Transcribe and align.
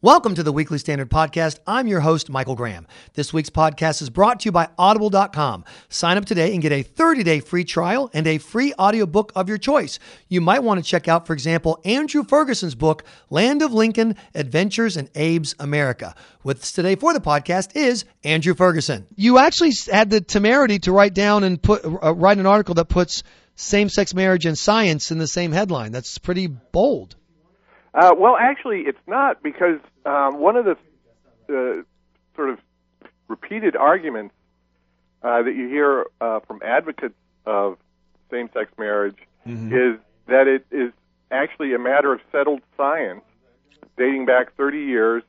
Welcome 0.00 0.36
to 0.36 0.44
the 0.44 0.52
Weekly 0.52 0.78
Standard 0.78 1.10
Podcast. 1.10 1.58
I'm 1.66 1.88
your 1.88 1.98
host, 1.98 2.30
Michael 2.30 2.54
Graham. 2.54 2.86
This 3.14 3.32
week's 3.32 3.50
podcast 3.50 4.00
is 4.00 4.10
brought 4.10 4.38
to 4.38 4.44
you 4.44 4.52
by 4.52 4.68
Audible.com. 4.78 5.64
Sign 5.88 6.16
up 6.16 6.24
today 6.24 6.52
and 6.52 6.62
get 6.62 6.70
a 6.70 6.84
30 6.84 7.24
day 7.24 7.40
free 7.40 7.64
trial 7.64 8.08
and 8.14 8.24
a 8.28 8.38
free 8.38 8.72
audiobook 8.78 9.32
of 9.34 9.48
your 9.48 9.58
choice. 9.58 9.98
You 10.28 10.40
might 10.40 10.62
want 10.62 10.78
to 10.78 10.88
check 10.88 11.08
out, 11.08 11.26
for 11.26 11.32
example, 11.32 11.80
Andrew 11.84 12.22
Ferguson's 12.22 12.76
book, 12.76 13.02
Land 13.28 13.60
of 13.60 13.72
Lincoln 13.72 14.14
Adventures 14.36 14.96
in 14.96 15.08
Abe's 15.16 15.56
America. 15.58 16.14
With 16.44 16.62
us 16.62 16.70
today 16.70 16.94
for 16.94 17.12
the 17.12 17.18
podcast 17.18 17.74
is 17.74 18.04
Andrew 18.22 18.54
Ferguson. 18.54 19.04
You 19.16 19.38
actually 19.38 19.72
had 19.90 20.10
the 20.10 20.20
temerity 20.20 20.78
to 20.78 20.92
write 20.92 21.14
down 21.14 21.42
and 21.42 21.60
put 21.60 21.84
uh, 21.84 22.14
write 22.14 22.38
an 22.38 22.46
article 22.46 22.76
that 22.76 22.84
puts 22.84 23.24
same 23.56 23.88
sex 23.88 24.14
marriage 24.14 24.46
and 24.46 24.56
science 24.56 25.10
in 25.10 25.18
the 25.18 25.26
same 25.26 25.50
headline. 25.50 25.90
That's 25.90 26.18
pretty 26.18 26.46
bold. 26.46 27.16
Uh, 27.94 28.14
well, 28.16 28.36
actually, 28.38 28.82
it's 28.82 28.98
not 29.06 29.42
because 29.42 29.80
um, 30.04 30.38
one 30.38 30.56
of 30.56 30.64
the 30.64 30.76
uh, 31.48 31.82
sort 32.36 32.50
of 32.50 32.58
repeated 33.28 33.76
arguments 33.76 34.34
uh, 35.22 35.42
that 35.42 35.54
you 35.54 35.68
hear 35.68 36.06
uh, 36.20 36.40
from 36.40 36.60
advocates 36.64 37.14
of 37.46 37.78
same-sex 38.30 38.70
marriage 38.78 39.16
mm-hmm. 39.46 39.74
is 39.74 39.98
that 40.26 40.46
it 40.46 40.66
is 40.70 40.92
actually 41.30 41.74
a 41.74 41.78
matter 41.78 42.12
of 42.12 42.20
settled 42.30 42.60
science 42.76 43.22
dating 43.96 44.26
back 44.26 44.54
30 44.56 44.78
years. 44.78 45.22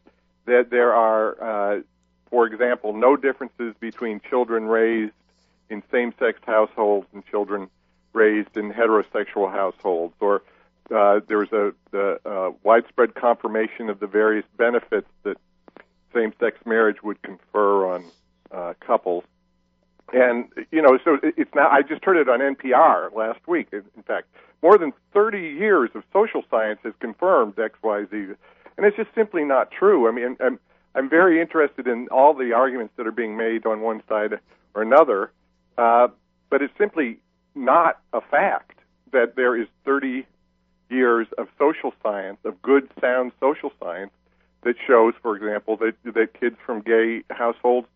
That 0.46 0.70
there 0.72 0.94
are, 0.94 1.78
uh, 1.78 1.82
for 2.30 2.48
example, 2.48 2.94
no 2.94 3.16
differences 3.16 3.76
between 3.80 4.20
children 4.30 4.66
raised 4.66 5.14
in 5.70 5.84
same-sex 5.92 6.40
households 6.46 7.08
and 7.14 7.24
children 7.28 7.70
raised 8.14 8.58
in 8.58 8.74
heterosexual 8.74 9.52
households, 9.52 10.16
or 10.20 10.42
uh, 10.96 11.20
there 11.28 11.38
was 11.38 11.52
a, 11.52 11.74
uh, 12.26 12.52
widespread 12.64 13.16
confirmation 13.16 13.90
of 13.90 14.00
the 14.00 14.08
various 14.08 14.46
benefits 14.58 15.08
that 15.24 15.38
same-sex 16.14 16.58
marriage 16.66 17.04
would 17.04 17.22
confer 17.22 17.94
on 17.94 18.04
uh, 18.52 18.74
couples. 18.80 19.24
And 20.12 20.50
you 20.72 20.82
know, 20.82 20.98
so 21.04 21.20
it's 21.22 21.54
now. 21.54 21.70
I 21.70 21.84
just 21.84 22.04
heard 22.04 22.18
it 22.18 22.28
on 22.28 22.40
NPR 22.40 23.14
last 23.14 23.40
week. 23.48 23.68
In 23.72 24.04
fact, 24.04 24.28
more 24.64 24.76
than 24.76 24.92
30 25.14 25.40
years 25.40 25.92
of 25.94 26.04
social 26.12 26.44
science 26.50 26.80
has 26.84 26.94
confirmed 27.00 27.60
X, 27.60 27.78
Y, 27.84 28.06
Z, 28.10 28.18
and 28.78 28.86
it's 28.86 28.98
just 28.98 29.14
simply 29.14 29.44
not 29.44 29.70
true. 29.70 30.08
I 30.08 30.12
mean, 30.12 30.36
I'm 30.40 30.60
I'm 30.96 31.10
very 31.10 31.40
interested 31.40 31.88
in 31.88 32.08
all 32.08 32.34
the 32.34 32.54
arguments 32.54 32.94
that 32.98 33.06
are 33.06 33.12
being 33.12 33.38
made 33.38 33.66
on 33.68 33.82
one 33.82 34.02
side 34.10 34.40
or 34.74 34.82
another, 34.82 35.32
uh, 35.78 36.08
but 36.50 36.64
it's 36.64 36.76
simply 36.78 37.20
not 37.54 38.00
a 38.12 38.22
fact 38.22 38.80
that 39.12 39.36
there 39.36 39.56
is 39.56 39.68
30 39.86 40.26
years 40.90 41.28
of 41.38 41.48
social 41.58 41.94
science, 42.04 42.38
of 42.46 42.62
good, 42.62 42.90
sound 43.00 43.32
social 43.40 43.72
science, 43.80 44.12
that 44.64 44.76
shows, 44.88 45.14
for 45.22 45.36
example, 45.36 45.78
that 45.78 45.94
that 46.14 46.40
kids 46.40 46.58
from 46.66 46.82
gay 46.82 47.24
households 47.30 47.88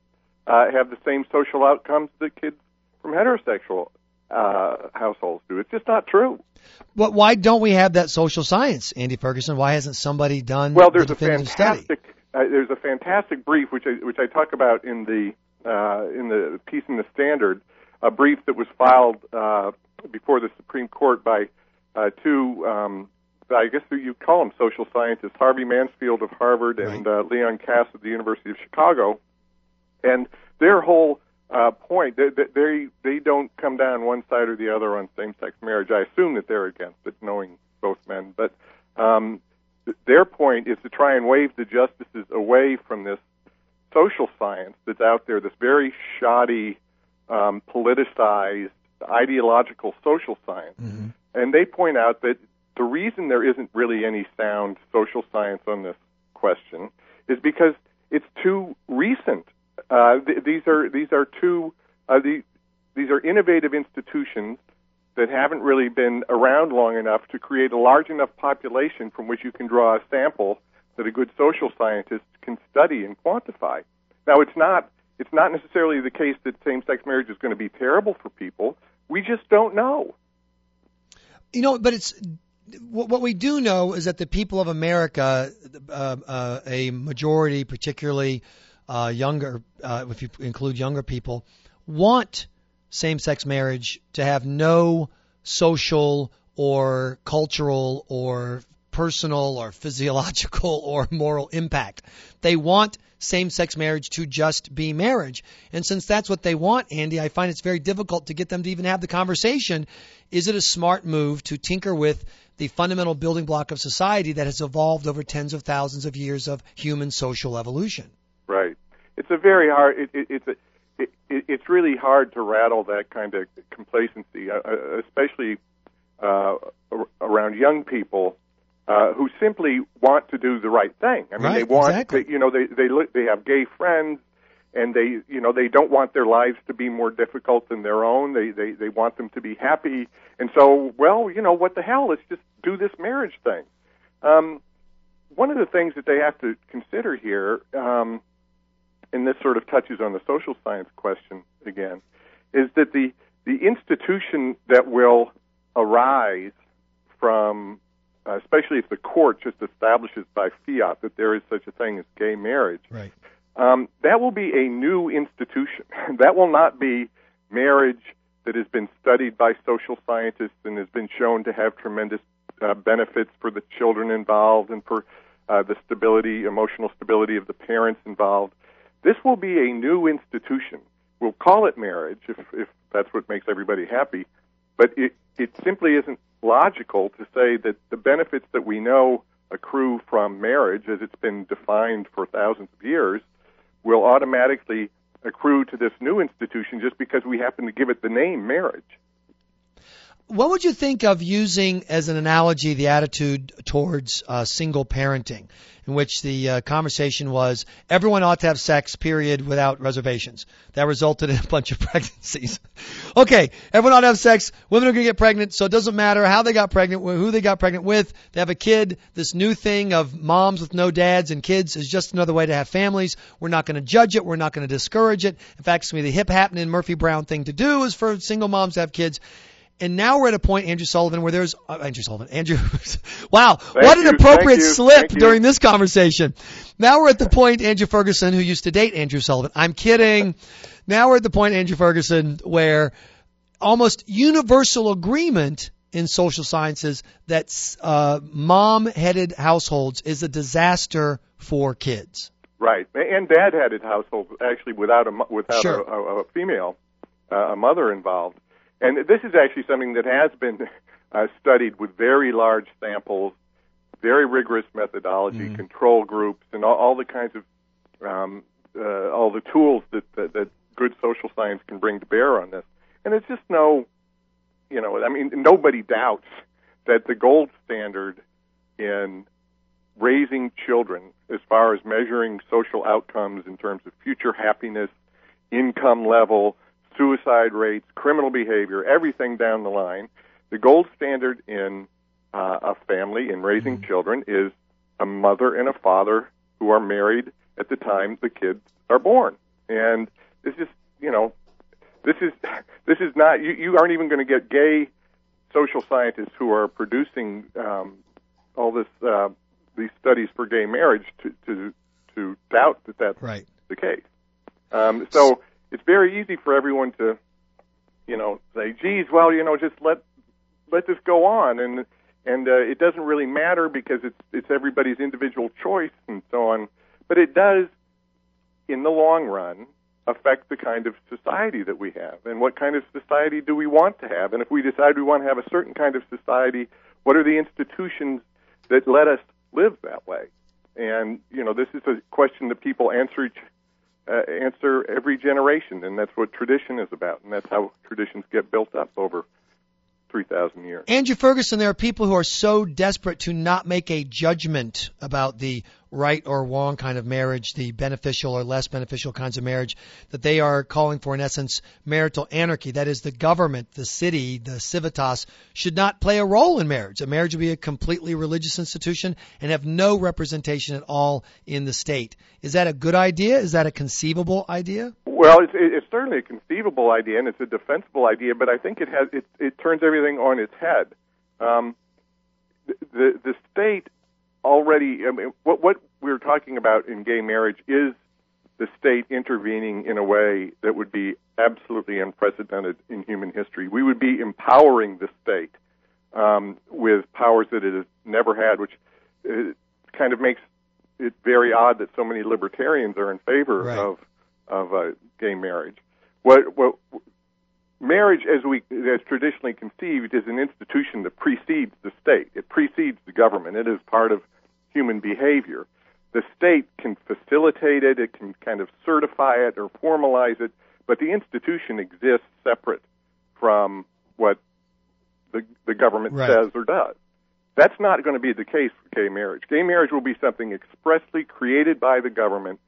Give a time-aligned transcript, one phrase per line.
[0.47, 2.55] uh, have the same social outcomes that kids
[3.01, 3.89] from heterosexual
[4.31, 5.59] uh, households do.
[5.59, 6.41] It's just not true.
[6.95, 9.57] But why don't we have that social science, Andy Ferguson?
[9.57, 10.91] Why hasn't somebody done well?
[10.91, 14.85] There's the a fantastic uh, there's a fantastic brief which I which I talk about
[14.85, 15.33] in the
[15.65, 17.61] uh, in the piece in the Standard,
[18.01, 19.71] a brief that was filed uh,
[20.11, 21.45] before the Supreme Court by
[21.95, 23.09] uh, two, um,
[23.49, 26.89] I guess you call them social scientists, Harvey Mansfield of Harvard right.
[26.89, 29.19] and uh, Leon Kass of the University of Chicago,
[30.03, 30.27] and
[30.59, 31.19] their whole
[31.49, 35.53] uh, point they, they they don't come down one side or the other on same-sex
[35.61, 35.91] marriage.
[35.91, 38.53] I assume that they're against it, knowing both men, but
[38.95, 39.39] um,
[40.05, 43.19] their point is to try and wave the justices away from this
[43.93, 46.77] social science that's out there, this very shoddy,
[47.29, 48.71] um, politicized,
[49.09, 50.75] ideological social science.
[50.81, 52.37] Mm-hmm and they point out that
[52.77, 55.95] the reason there isn't really any sound social science on this
[56.33, 56.89] question
[57.27, 57.73] is because
[58.11, 59.45] it's too recent.
[59.89, 61.73] Uh, th- these are these are two
[62.09, 62.43] uh, the,
[62.95, 64.57] these are innovative institutions
[65.15, 69.43] that haven't really been around long enough to create a large enough population from which
[69.43, 70.59] you can draw a sample
[70.97, 73.83] that a good social scientist can study and quantify.
[74.27, 74.89] Now, it's not
[75.19, 78.75] it's not necessarily the case that same-sex marriage is going to be terrible for people.
[79.13, 80.15] We just don't know.
[81.53, 82.15] You know, but it's
[82.89, 85.51] what we do know is that the people of America,
[85.87, 88.41] uh, uh, a majority, particularly
[88.89, 91.45] uh, younger, uh, if you include younger people,
[91.85, 92.47] want
[92.89, 95.11] same-sex marriage to have no
[95.43, 102.01] social or cultural or personal or physiological or moral impact.
[102.41, 105.43] They want same sex marriage to just be marriage.
[105.71, 108.63] And since that's what they want, Andy, I find it's very difficult to get them
[108.63, 109.87] to even have the conversation.
[110.31, 112.23] Is it a smart move to tinker with
[112.57, 116.47] the fundamental building block of society that has evolved over tens of thousands of years
[116.47, 118.09] of human social evolution?
[118.47, 118.75] Right.
[119.17, 119.97] It's a very hard.
[119.97, 120.55] It, it, it's a,
[120.97, 121.11] it,
[121.47, 125.57] it's really hard to rattle that kind of complacency, uh, uh especially
[126.21, 126.55] uh,
[127.21, 128.37] around young people
[128.87, 131.25] uh, who simply want to do the right thing.
[131.31, 132.23] I mean, right, they want, exactly.
[132.23, 134.19] they, you know, they they they have gay friends,
[134.73, 138.03] and they, you know, they don't want their lives to be more difficult than their
[138.03, 138.33] own.
[138.33, 140.07] They they they want them to be happy,
[140.39, 142.09] and so, well, you know, what the hell?
[142.09, 143.63] Let's just do this marriage thing.
[144.21, 144.61] Um,
[145.35, 148.21] one of the things that they have to consider here, um,
[149.11, 152.01] and this sort of touches on the social science question again,
[152.53, 153.13] is that the
[153.45, 155.31] the institution that will
[155.75, 156.51] arise
[157.19, 157.79] from
[158.25, 161.99] uh, especially if the court just establishes by fiat that there is such a thing
[161.99, 163.11] as gay marriage, right.
[163.55, 165.85] um, that will be a new institution.
[166.19, 167.09] that will not be
[167.49, 168.01] marriage
[168.45, 172.19] that has been studied by social scientists and has been shown to have tremendous
[172.61, 175.05] uh, benefits for the children involved and for
[175.49, 178.53] uh, the stability, emotional stability of the parents involved.
[179.03, 180.79] This will be a new institution.
[181.19, 184.25] We'll call it marriage if, if that's what makes everybody happy,
[184.77, 190.01] but it, it simply isn't logical to say that the benefits that we know accrue
[190.09, 193.21] from marriage, as it's been defined for thousands of years,
[193.83, 194.89] will automatically
[195.23, 198.83] accrue to this new institution just because we happen to give it the name marriage.
[200.27, 205.47] What would you think of using as an analogy the attitude towards uh, single parenting,
[205.85, 210.45] in which the uh, conversation was everyone ought to have sex, period, without reservations?
[210.73, 212.59] That resulted in a bunch of pregnancies.
[213.17, 214.53] okay, everyone ought to have sex.
[214.69, 217.31] Women are going to get pregnant, so it doesn't matter how they got pregnant, who
[217.31, 218.13] they got pregnant with.
[218.31, 218.97] They have a kid.
[219.13, 222.53] This new thing of moms with no dads and kids is just another way to
[222.55, 223.17] have families.
[223.39, 224.25] We're not going to judge it.
[224.25, 225.37] We're not going to discourage it.
[225.57, 227.93] In fact, it's going to be the hip happening Murphy Brown thing to do is
[227.93, 229.19] for single moms to have kids.
[229.79, 232.29] And now we're at a point, Andrew Sullivan, where there's uh, Andrew Sullivan.
[232.29, 232.57] Andrew,
[233.31, 235.19] wow, Thank what an you, appropriate you, slip you.
[235.19, 236.33] during this conversation.
[236.79, 239.51] Now we're at the point, Andrew Ferguson, who used to date Andrew Sullivan.
[239.55, 240.35] I'm kidding.
[240.87, 242.91] Now we're at the point, Andrew Ferguson, where
[243.59, 252.31] almost universal agreement in social sciences that uh, mom-headed households is a disaster for kids.
[252.59, 255.81] Right, and dad-headed households actually without a without Sure.
[255.81, 256.77] a, a, a female,
[257.31, 258.39] uh, a mother involved,
[258.83, 260.67] and this is actually something that has been
[261.11, 263.33] uh, studied with very large samples,
[264.01, 267.43] very rigorous methodology, control groups, and all, all the kinds of
[268.05, 268.43] um,
[268.75, 272.51] uh, all the tools that, that that good social science can bring to bear on
[272.51, 272.65] this.
[273.05, 273.87] And it's just no,
[274.69, 276.27] you know, I mean, nobody doubts
[276.85, 278.19] that the gold standard
[278.77, 279.25] in
[279.97, 284.89] raising children as far as measuring social outcomes in terms of future happiness,
[285.51, 286.57] income level,
[286.97, 290.09] suicide rates, criminal behavior, everything down the line.
[290.49, 291.87] The gold standard in
[292.33, 294.51] uh, a family in raising children is
[294.99, 296.29] a mother and a father
[296.59, 299.35] who are married at the time the kids are born.
[299.69, 300.09] And
[300.43, 300.67] this is,
[301.01, 301.33] you know,
[302.03, 302.31] this is
[302.85, 304.89] this is not you, you aren't even going to get gay
[305.53, 307.95] social scientists who are producing um,
[308.55, 309.29] all this uh,
[309.75, 311.73] these studies for gay marriage to to
[312.15, 313.45] to doubt that that's Right.
[313.69, 314.03] the case.
[314.71, 315.41] Um, so
[315.73, 317.17] it's very easy for everyone to,
[318.07, 320.03] you know, say, "Geez, well, you know, just let
[320.71, 321.85] let this go on," and
[322.25, 326.67] and uh, it doesn't really matter because it's it's everybody's individual choice and so on.
[327.07, 327.65] But it does,
[328.67, 329.65] in the long run,
[330.05, 333.65] affect the kind of society that we have, and what kind of society do we
[333.65, 334.31] want to have?
[334.31, 336.67] And if we decide we want to have a certain kind of society,
[337.01, 338.21] what are the institutions
[338.69, 339.19] that let us
[339.53, 340.25] live that way?
[340.75, 343.37] And you know, this is a question that people answer each
[344.07, 348.51] uh, answer every generation, and that's what tradition is about, and that's how traditions get
[348.51, 349.25] built up over
[350.09, 350.83] three thousand years.
[350.87, 355.39] Andrew Ferguson, there are people who are so desperate to not make a judgment about
[355.39, 359.77] the right or wrong kind of marriage, the beneficial or less beneficial kinds of marriage,
[360.09, 362.71] that they are calling for, in essence, marital anarchy.
[362.71, 367.01] That is, the government, the city, the civitas should not play a role in marriage.
[367.01, 371.65] A marriage would be a completely religious institution and have no representation at all in
[371.65, 372.15] the state.
[372.41, 373.37] Is that a good idea?
[373.37, 374.93] Is that a conceivable idea?
[375.05, 378.81] Well, it's, it's certainly a conceivable idea, and it's a defensible idea, but I think
[378.81, 380.87] it has it, it turns everything on its head.
[381.39, 381.75] Um,
[382.93, 383.87] the the state
[384.43, 387.93] already I mean, what what we're talking about in gay marriage is
[388.57, 393.67] the state intervening in a way that would be absolutely unprecedented in human history.
[393.67, 395.51] We would be empowering the state
[396.13, 398.73] um, with powers that it has never had, which
[399.27, 399.53] uh,
[399.97, 400.41] kind of makes
[400.99, 403.77] it very odd that so many libertarians are in favor Right.
[403.77, 403.97] of
[404.47, 405.77] of uh, gay marriage.
[406.21, 406.75] What what
[407.79, 412.29] marriage, as we as traditionally conceived, is an institution that precedes the state.
[412.35, 413.57] It precedes the government.
[413.57, 414.21] It is part of
[414.73, 415.65] human behavior.
[416.13, 417.99] The state can facilitate it.
[417.99, 420.51] It can kind of certify it or formalize it,
[420.85, 422.81] but the institution exists separate
[423.39, 423.85] from
[424.17, 424.37] what
[425.31, 426.29] the the government Right.
[426.29, 426.95] says or does.
[427.55, 429.43] That's not going to be the case for gay marriage.
[429.49, 432.59] Gay marriage will be something expressly created by the government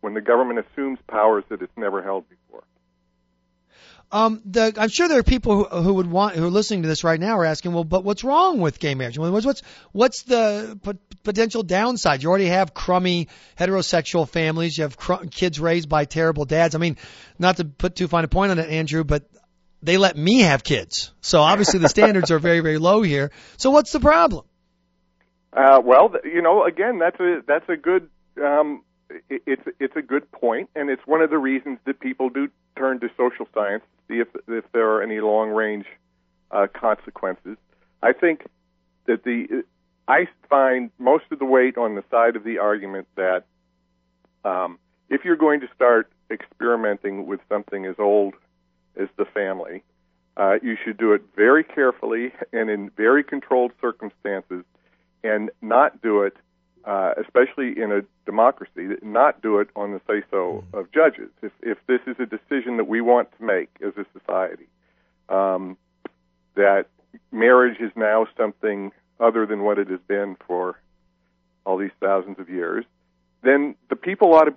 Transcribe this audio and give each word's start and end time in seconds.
when 0.00 0.14
the 0.14 0.20
government 0.20 0.58
assumes 0.66 0.98
powers 1.08 1.44
that 1.48 1.62
it's 1.62 1.76
never 1.76 2.02
held 2.02 2.24
before. 2.28 2.64
Um, 4.14 4.42
the, 4.44 4.72
I'm 4.76 4.90
sure 4.90 5.08
there 5.08 5.18
are 5.18 5.24
people 5.24 5.64
who, 5.64 5.82
who 5.82 5.94
would 5.94 6.08
want 6.08 6.36
who 6.36 6.46
are 6.46 6.50
listening 6.50 6.82
to 6.82 6.88
this 6.88 7.02
right 7.02 7.18
now 7.18 7.36
are 7.36 7.44
asking, 7.44 7.72
well, 7.72 7.82
but 7.82 8.04
what's 8.04 8.22
wrong 8.22 8.60
with 8.60 8.78
gay 8.78 8.94
marriage? 8.94 9.18
What's 9.18 9.44
what's 9.44 9.62
what's 9.90 10.22
the 10.22 10.78
p- 10.84 11.16
potential 11.24 11.64
downside? 11.64 12.22
You 12.22 12.28
already 12.28 12.46
have 12.46 12.72
crummy 12.74 13.26
heterosexual 13.58 14.28
families. 14.28 14.78
You 14.78 14.82
have 14.82 14.96
cr- 14.96 15.26
kids 15.32 15.58
raised 15.58 15.88
by 15.88 16.04
terrible 16.04 16.44
dads. 16.44 16.76
I 16.76 16.78
mean, 16.78 16.96
not 17.40 17.56
to 17.56 17.64
put 17.64 17.96
too 17.96 18.06
fine 18.06 18.22
a 18.22 18.28
point 18.28 18.52
on 18.52 18.60
it, 18.60 18.70
Andrew, 18.70 19.02
but 19.02 19.28
they 19.82 19.96
let 19.96 20.16
me 20.16 20.42
have 20.42 20.62
kids, 20.62 21.12
so 21.20 21.40
obviously 21.40 21.80
the 21.80 21.88
standards 21.88 22.30
are 22.30 22.38
very 22.38 22.60
very 22.60 22.78
low 22.78 23.02
here. 23.02 23.32
So 23.56 23.72
what's 23.72 23.90
the 23.90 23.98
problem? 23.98 24.44
Uh, 25.52 25.80
well, 25.84 26.14
you 26.22 26.40
know, 26.40 26.64
again, 26.64 27.00
that's 27.00 27.18
a 27.18 27.40
that's 27.48 27.68
a 27.68 27.76
good 27.76 28.08
um, 28.40 28.84
it, 29.28 29.42
it's 29.44 29.62
it's 29.80 29.96
a 29.96 30.02
good 30.02 30.30
point, 30.30 30.70
and 30.76 30.88
it's 30.88 31.02
one 31.04 31.20
of 31.20 31.30
the 31.30 31.38
reasons 31.38 31.80
that 31.84 31.98
people 31.98 32.28
do 32.28 32.48
turn 32.76 33.00
to 33.00 33.08
social 33.16 33.48
science 33.54 33.82
to 33.82 34.14
see 34.14 34.20
if 34.20 34.28
if 34.48 34.70
there 34.72 34.90
are 34.90 35.02
any 35.02 35.20
long 35.20 35.50
range 35.50 35.86
uh, 36.50 36.66
consequences. 36.72 37.56
I 38.02 38.12
think 38.12 38.46
that 39.06 39.24
the 39.24 39.64
I 40.06 40.28
find 40.48 40.90
most 40.98 41.24
of 41.30 41.38
the 41.38 41.44
weight 41.44 41.78
on 41.78 41.94
the 41.94 42.04
side 42.10 42.36
of 42.36 42.44
the 42.44 42.58
argument 42.58 43.08
that 43.16 43.44
um, 44.44 44.78
if 45.08 45.24
you're 45.24 45.36
going 45.36 45.60
to 45.60 45.68
start 45.74 46.10
experimenting 46.30 47.26
with 47.26 47.40
something 47.48 47.86
as 47.86 47.94
old 47.98 48.34
as 48.96 49.08
the 49.16 49.24
family, 49.24 49.82
uh, 50.36 50.56
you 50.62 50.76
should 50.82 50.96
do 50.96 51.12
it 51.12 51.22
very 51.36 51.64
carefully 51.64 52.32
and 52.52 52.68
in 52.68 52.90
very 52.90 53.24
controlled 53.24 53.72
circumstances, 53.80 54.64
and 55.22 55.50
not 55.62 56.02
do 56.02 56.22
it, 56.22 56.36
uh, 56.86 57.14
especially 57.18 57.80
in 57.80 57.92
a 57.92 58.02
democracy, 58.26 58.88
not 59.02 59.40
do 59.40 59.58
it 59.58 59.68
on 59.74 59.92
the 59.92 60.00
say 60.06 60.22
so 60.30 60.64
of 60.72 60.90
judges. 60.92 61.30
If, 61.42 61.52
if 61.62 61.78
this 61.86 62.00
is 62.06 62.16
a 62.18 62.26
decision 62.26 62.76
that 62.76 62.86
we 62.86 63.00
want 63.00 63.28
to 63.38 63.44
make 63.44 63.70
as 63.84 63.94
a 63.96 64.04
society, 64.18 64.68
um, 65.28 65.76
that 66.56 66.86
marriage 67.32 67.80
is 67.80 67.90
now 67.96 68.26
something 68.36 68.92
other 69.18 69.46
than 69.46 69.62
what 69.62 69.78
it 69.78 69.88
has 69.88 70.00
been 70.06 70.36
for 70.46 70.78
all 71.64 71.78
these 71.78 71.90
thousands 72.00 72.38
of 72.38 72.50
years, 72.50 72.84
then 73.42 73.74
the 73.88 73.96
people 73.96 74.34
ought 74.34 74.44
to 74.44 74.54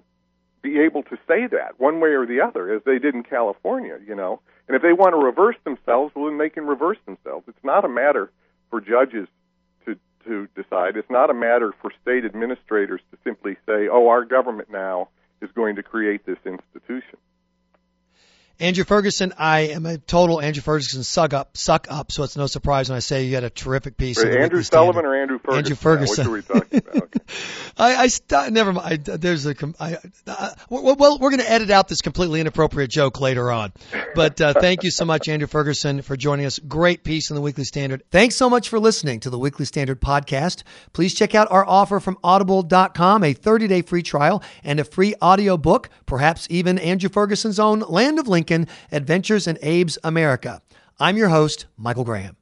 be 0.62 0.80
able 0.80 1.04
to 1.04 1.18
say 1.28 1.48
that 1.48 1.80
one 1.80 2.00
way 2.00 2.10
or 2.10 2.26
the 2.26 2.42
other, 2.42 2.74
as 2.74 2.82
they 2.84 3.00
did 3.00 3.16
in 3.16 3.24
California, 3.24 3.98
you 4.06 4.16
know. 4.16 4.42
And 4.68 4.76
if 4.76 4.82
they 4.82 4.92
want 4.92 5.14
to 5.14 5.18
reverse 5.18 5.56
themselves, 5.64 6.14
well, 6.14 6.26
then 6.26 6.38
they 6.38 6.50
can 6.50 6.66
reverse 6.66 6.98
themselves. 7.06 7.46
It's 7.48 7.64
not 7.64 7.86
a 7.86 7.90
matter 7.90 8.32
for 8.70 8.82
judges 8.82 9.28
to 10.28 10.48
decide. 10.56 10.98
It's 10.98 11.10
not 11.10 11.30
a 11.30 11.34
matter 11.34 11.74
for 11.82 11.92
state 12.02 12.26
administrators 12.26 13.02
to 13.12 13.18
simply 13.24 13.56
say, 13.66 13.88
"Oh, 13.88 14.08
our 14.10 14.26
government 14.26 14.70
now 14.70 15.10
is 15.42 15.52
going 15.54 15.76
to 15.78 15.84
create 15.84 16.26
this 16.26 16.40
institution." 16.46 17.18
Andrew 18.60 18.84
Ferguson, 18.84 19.34
I 19.38 19.60
am 19.60 19.86
a 19.86 20.00
total 20.00 20.42
Andrew 20.42 20.64
Ferguson 20.64 21.04
suck 21.04 21.34
up, 21.34 21.56
suck 21.56 21.88
up. 21.90 22.12
So 22.12 22.24
it's 22.24 22.36
no 22.36 22.48
surprise 22.48 22.90
when 22.90 22.96
I 22.96 23.00
say 23.00 23.26
you 23.26 23.36
had 23.36 23.44
a 23.44 23.52
terrific 23.52 23.98
piece. 23.98 24.24
Andrew 24.24 24.64
Sullivan 24.64 25.06
or 25.06 25.16
Andrew 25.16 25.38
Ferguson? 25.38 25.58
Andrew 25.58 25.76
Ferguson. 25.76 26.26
Now, 26.26 26.32
are 26.32 26.34
we 26.34 26.42
talking 26.42 26.80
about? 26.80 26.96
Okay. 27.04 27.20
I, 27.78 27.96
I 27.96 28.08
st- 28.08 28.54
never 28.54 28.74
mind. 28.74 29.06
There's 29.06 29.46
a. 29.46 29.56
I, 29.80 29.98
uh, 30.26 30.50
well, 30.70 31.20
we're 31.20 31.30
going 31.30 31.42
to 31.42 31.52
edit 31.52 31.70
out 31.70 31.88
this 31.88 32.02
completely 32.02 32.42
inappropriate 32.42 32.90
joke 32.90 33.22
later 33.22 33.52
on. 33.52 33.74
But 34.16 34.42
uh, 34.42 34.54
thank 34.54 34.84
you 34.84 34.90
so 34.90 35.06
much, 35.06 35.28
Andrew 35.28 35.48
Ferguson, 35.48 36.02
for 36.02 36.18
joining 36.18 36.48
us. 36.48 36.58
Great 36.58 37.04
piece 37.04 37.30
in 37.30 37.36
the 37.36 37.42
Weekly 37.42 37.64
Standard. 37.64 38.04
Thanks 38.10 38.36
so 38.36 38.50
much 38.50 38.70
for 38.70 38.80
listening 38.80 39.20
to 39.20 39.30
the 39.30 39.38
Weekly 39.38 39.66
Standard 39.66 40.02
podcast. 40.02 40.64
Please 40.94 41.14
check 41.14 41.36
out 41.36 41.52
our 41.52 41.68
offer 41.68 42.00
from 42.00 42.18
Audible.com: 42.24 43.24
a 43.24 43.34
30-day 43.36 43.84
free 43.84 44.02
trial 44.02 44.42
and 44.64 44.80
a 44.80 44.84
free 44.84 45.14
audio 45.22 45.58
book, 45.58 45.90
perhaps 46.08 46.48
even 46.50 46.80
Andrew 46.80 47.10
Ferguson's 47.10 47.60
own 47.60 47.82
Land 47.82 48.18
of 48.18 48.28
Lincoln: 48.50 48.74
Adventures 48.94 49.46
in 49.46 49.58
Abe's 49.58 49.98
America. 50.06 50.62
I'm 51.00 51.18
your 51.18 51.28
host, 51.30 51.66
Michael 51.76 52.06
Graham. 52.06 52.38